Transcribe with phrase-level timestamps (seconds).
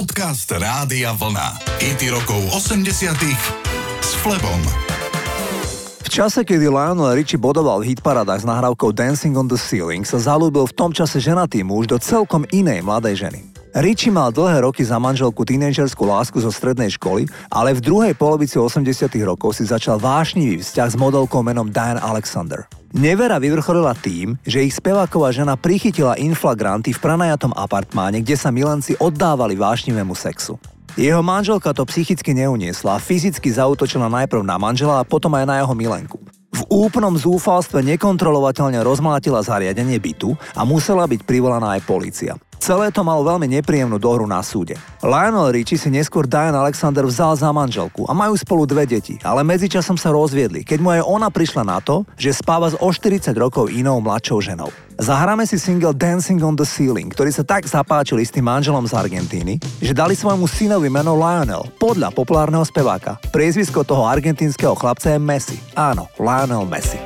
[0.00, 1.60] Podcast Rádia Vlna.
[1.76, 2.88] IT rokov 80
[4.00, 4.56] s Flebom.
[6.00, 10.16] V čase, kedy Lionel Richie bodoval v hitparadách s nahrávkou Dancing on the Ceiling, sa
[10.16, 13.59] zalúbil v tom čase ženatý muž do celkom inej mladej ženy.
[13.70, 18.58] Richie mal dlhé roky za manželku tínejdžerskú lásku zo strednej školy, ale v druhej polovici
[18.58, 18.82] 80
[19.22, 22.66] rokov si začal vášnivý vzťah s modelkou menom Diane Alexander.
[22.90, 28.98] Nevera vyvrcholila tým, že ich speváková žena prichytila inflagranty v pranajatom apartmáne, kde sa milenci
[28.98, 30.58] oddávali vášnivému sexu.
[30.98, 35.62] Jeho manželka to psychicky neuniesla a fyzicky zautočila najprv na manžela a potom aj na
[35.62, 36.18] jeho milenku.
[36.50, 42.34] V úplnom zúfalstve nekontrolovateľne rozmlátila zariadenie bytu a musela byť privolaná aj policia.
[42.60, 44.76] Celé to malo veľmi nepríjemnú dohru na súde.
[45.00, 49.40] Lionel Richie si neskôr Diane Alexander vzal za manželku a majú spolu dve deti, ale
[49.40, 53.32] medzičasom sa rozviedli, keď mu aj ona prišla na to, že spáva s o 40
[53.32, 54.68] rokov inou mladšou ženou.
[55.00, 59.56] Zahráme si single Dancing on the Ceiling, ktorý sa tak zapáčil tým manželom z Argentíny,
[59.80, 63.16] že dali svojmu synovi meno Lionel, podľa populárneho speváka.
[63.32, 65.56] Priezvisko toho argentínskeho chlapca je Messi.
[65.72, 67.00] Áno, Lionel Messi.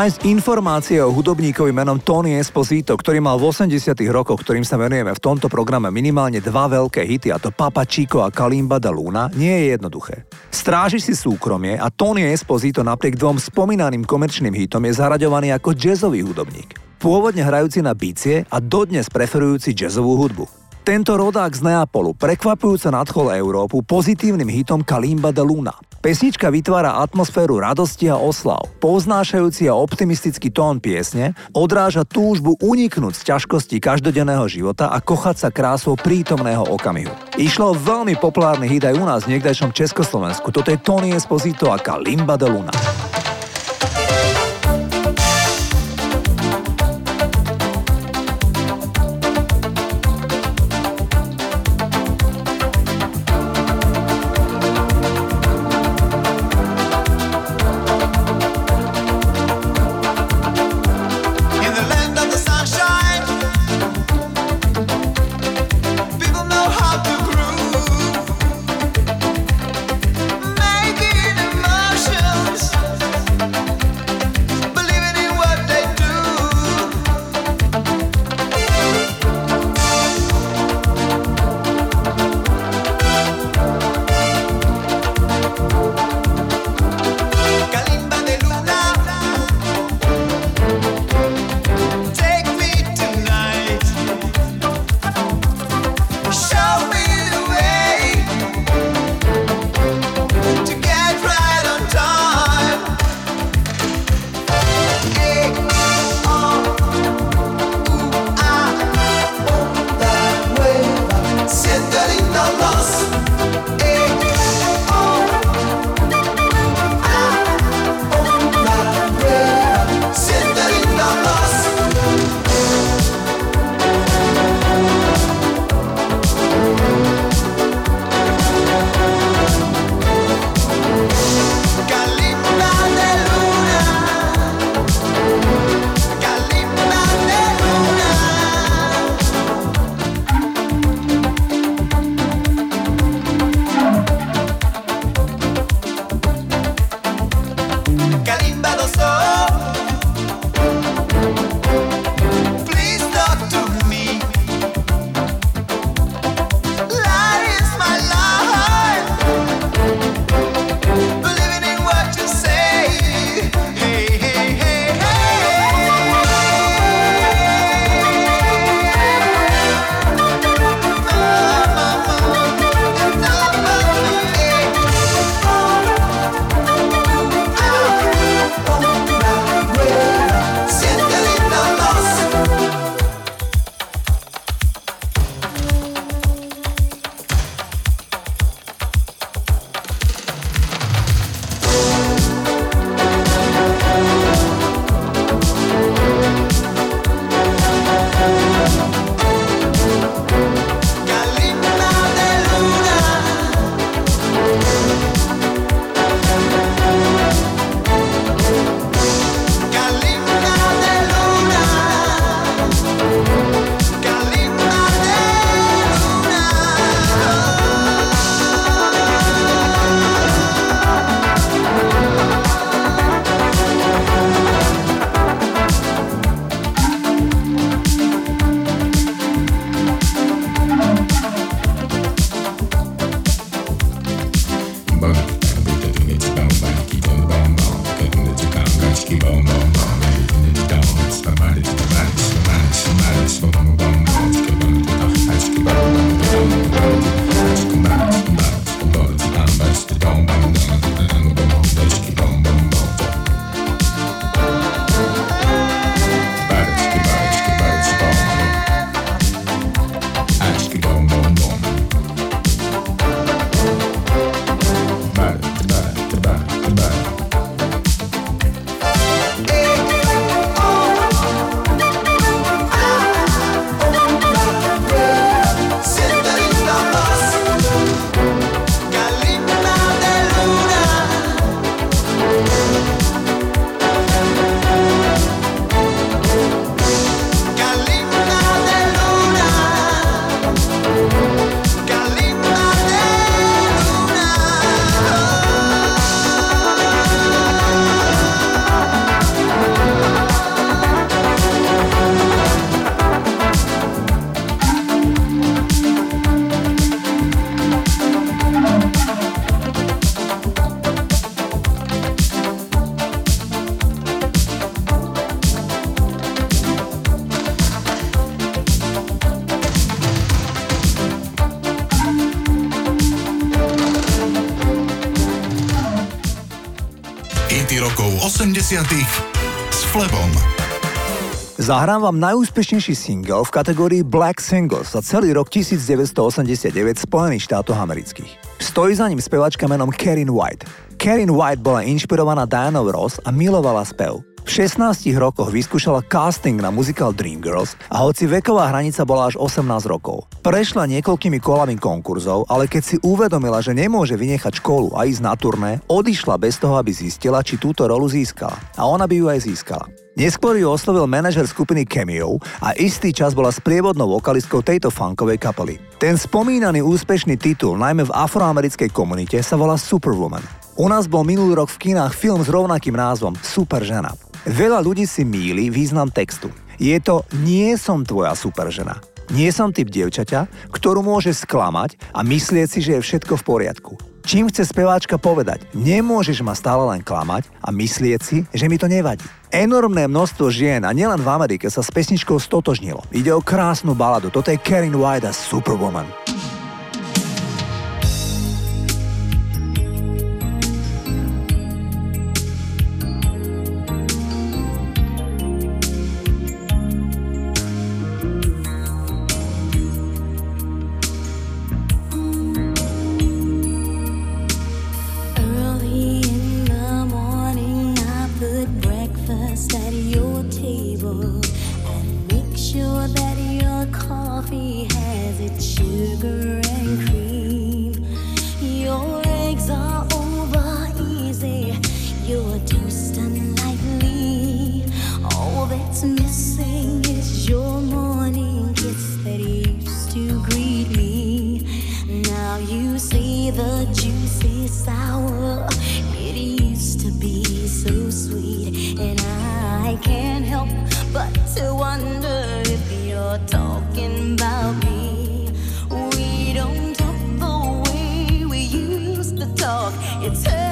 [0.00, 5.12] Nájsť informácie o hudobníkovi menom Tony Esposito, ktorý mal v 80 rokoch, ktorým sa venujeme
[5.12, 9.28] v tomto programe minimálne dva veľké hity, a to Papa Chico a Kalimba da Luna,
[9.36, 10.24] nie je jednoduché.
[10.48, 16.24] Stráži si súkromie a Tony Esposito napriek dvom spomínaným komerčným hitom je zaraďovaný ako jazzový
[16.24, 16.80] hudobník.
[16.96, 20.59] Pôvodne hrajúci na bicie a dodnes preferujúci jazzovú hudbu.
[20.80, 25.76] Tento rodák z Neapolu prekvapujúco nadchol Európu pozitívnym hitom Kalimba de Luna.
[26.00, 28.64] Pesnička vytvára atmosféru radosti a oslav.
[28.80, 35.48] Poznášajúci a optimistický tón piesne odráža túžbu uniknúť z ťažkosti každodenného života a kochať sa
[35.52, 37.12] krásou prítomného okamihu.
[37.36, 40.48] Išlo veľmi populárny hit aj u nás v niekdajšom Československu.
[40.48, 42.72] Toto je Tony Esposito a Kalimba de Luna.
[331.70, 336.66] Zahrám vám najúspešnejší single v kategórii Black Singles za celý rok 1989
[336.98, 338.58] Spojených štátoch amerických.
[338.58, 340.66] Stojí za ním spevačka menom Karen White.
[340.98, 344.18] Karen White bola inšpirovaná Diana Ross a milovala spev.
[344.42, 349.62] V 16 rokoch vyskúšala casting na muzikál Dreamgirls a hoci veková hranica bola až 18
[349.86, 350.26] rokov.
[350.42, 355.38] Prešla niekoľkými kolami konkurzov, ale keď si uvedomila, že nemôže vynechať školu a ísť na
[355.38, 358.58] turné, odišla bez toho, aby zistila, či túto rolu získala.
[358.74, 359.86] A ona by ju aj získala.
[360.20, 365.80] Neskôr ju oslovil manažer skupiny Cameo a istý čas bola sprievodnou vokalistkou tejto funkovej kapely.
[365.96, 370.44] Ten spomínaný úspešný titul, najmä v afroamerickej komunite, sa volá Superwoman.
[370.76, 374.12] U nás bol minulý rok v kinách film s rovnakým názvom Super žena.
[374.44, 376.52] Veľa ľudí si míli význam textu.
[376.76, 379.00] Je to Nie som tvoja super žena.
[379.32, 384.09] Nie som typ dievčaťa, ktorú môže sklamať a myslieť si, že je všetko v poriadku.
[384.30, 385.66] Čím chce speváčka povedať?
[385.74, 389.26] Nemôžeš ma stále len klamať a myslieť si, že mi to nevadí.
[389.50, 393.02] Enormné množstvo žien a nielen v Amerike sa s pesničkou stotožnilo.
[393.10, 396.06] Ide o krásnu baladu, toto je Karen White a Superwoman.
[459.70, 459.94] talk.
[460.20, 460.69] You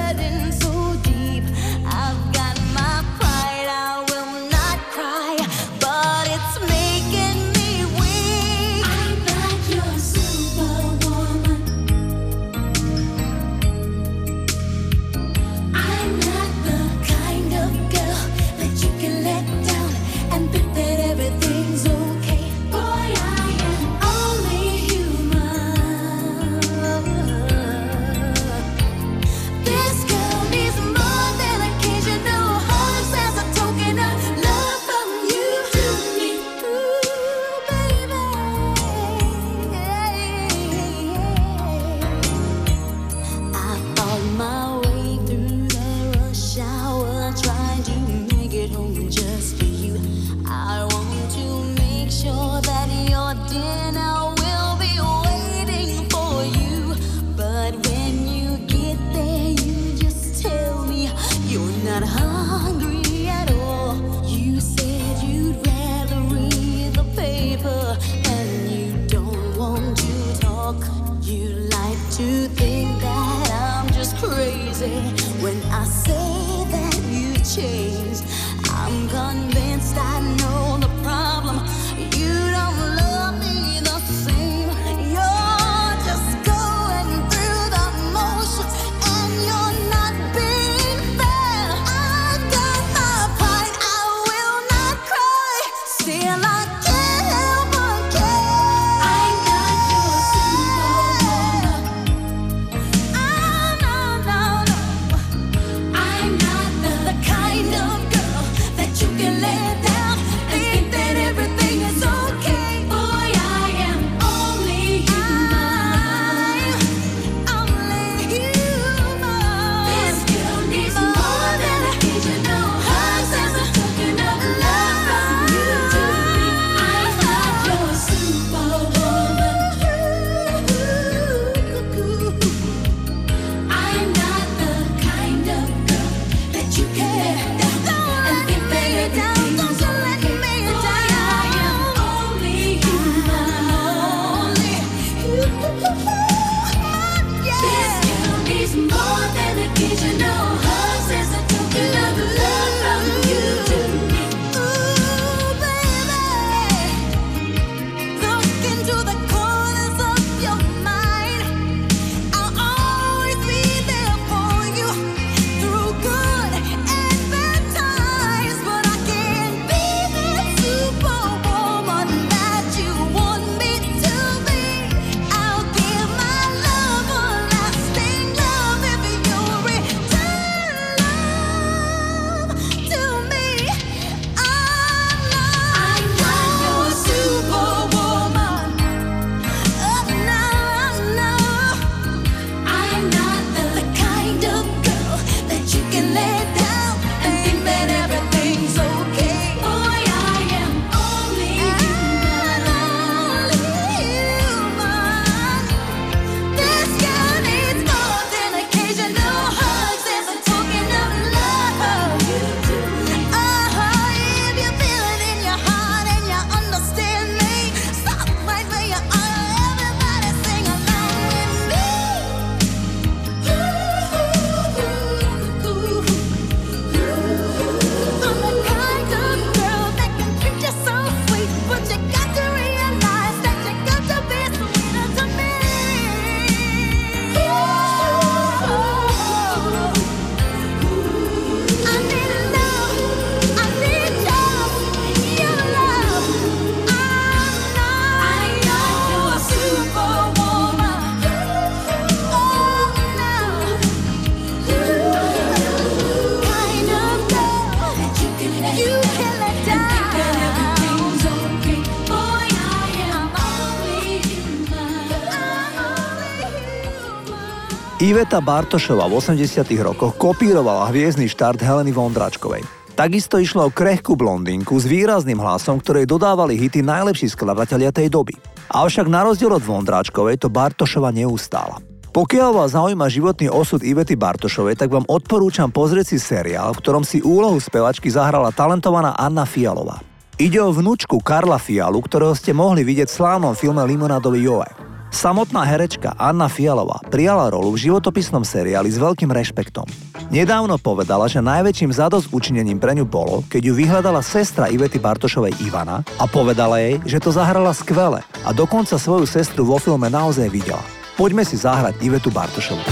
[268.09, 272.65] Iveta Bartošová v 80 rokoch kopírovala hviezdny štart Heleny Vondračkovej.
[272.97, 278.33] Takisto išlo o krehkú blondinku s výrazným hlasom, ktorej dodávali hity najlepší skladatelia tej doby.
[278.73, 281.77] Avšak na rozdiel od Vondráčkovej to Bartošova neustála.
[282.09, 287.05] Pokiaľ vás zaujíma životný osud Ivety Bartošovej, tak vám odporúčam pozrieť si seriál, v ktorom
[287.05, 290.01] si úlohu spevačky zahrala talentovaná Anna Fialová.
[290.41, 294.88] Ide o vnúčku Karla Fialu, ktorého ste mohli vidieť v slávnom filme Limonádový Joe.
[295.09, 299.89] Samotná herečka Anna Fialová prijala rolu v životopisnom seriáli s veľkým rešpektom.
[300.29, 305.57] Nedávno povedala, že najväčším zadosť učinením pre ňu bolo, keď ju vyhľadala sestra Ivety Bartošovej
[305.65, 310.45] Ivana a povedala jej, že to zahrala skvele a dokonca svoju sestru vo filme naozaj
[310.45, 310.85] videla.
[311.17, 312.85] Poďme si zahrať Ivetu Bartošovu.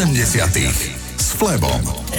[0.00, 2.09] 80 s Flebom.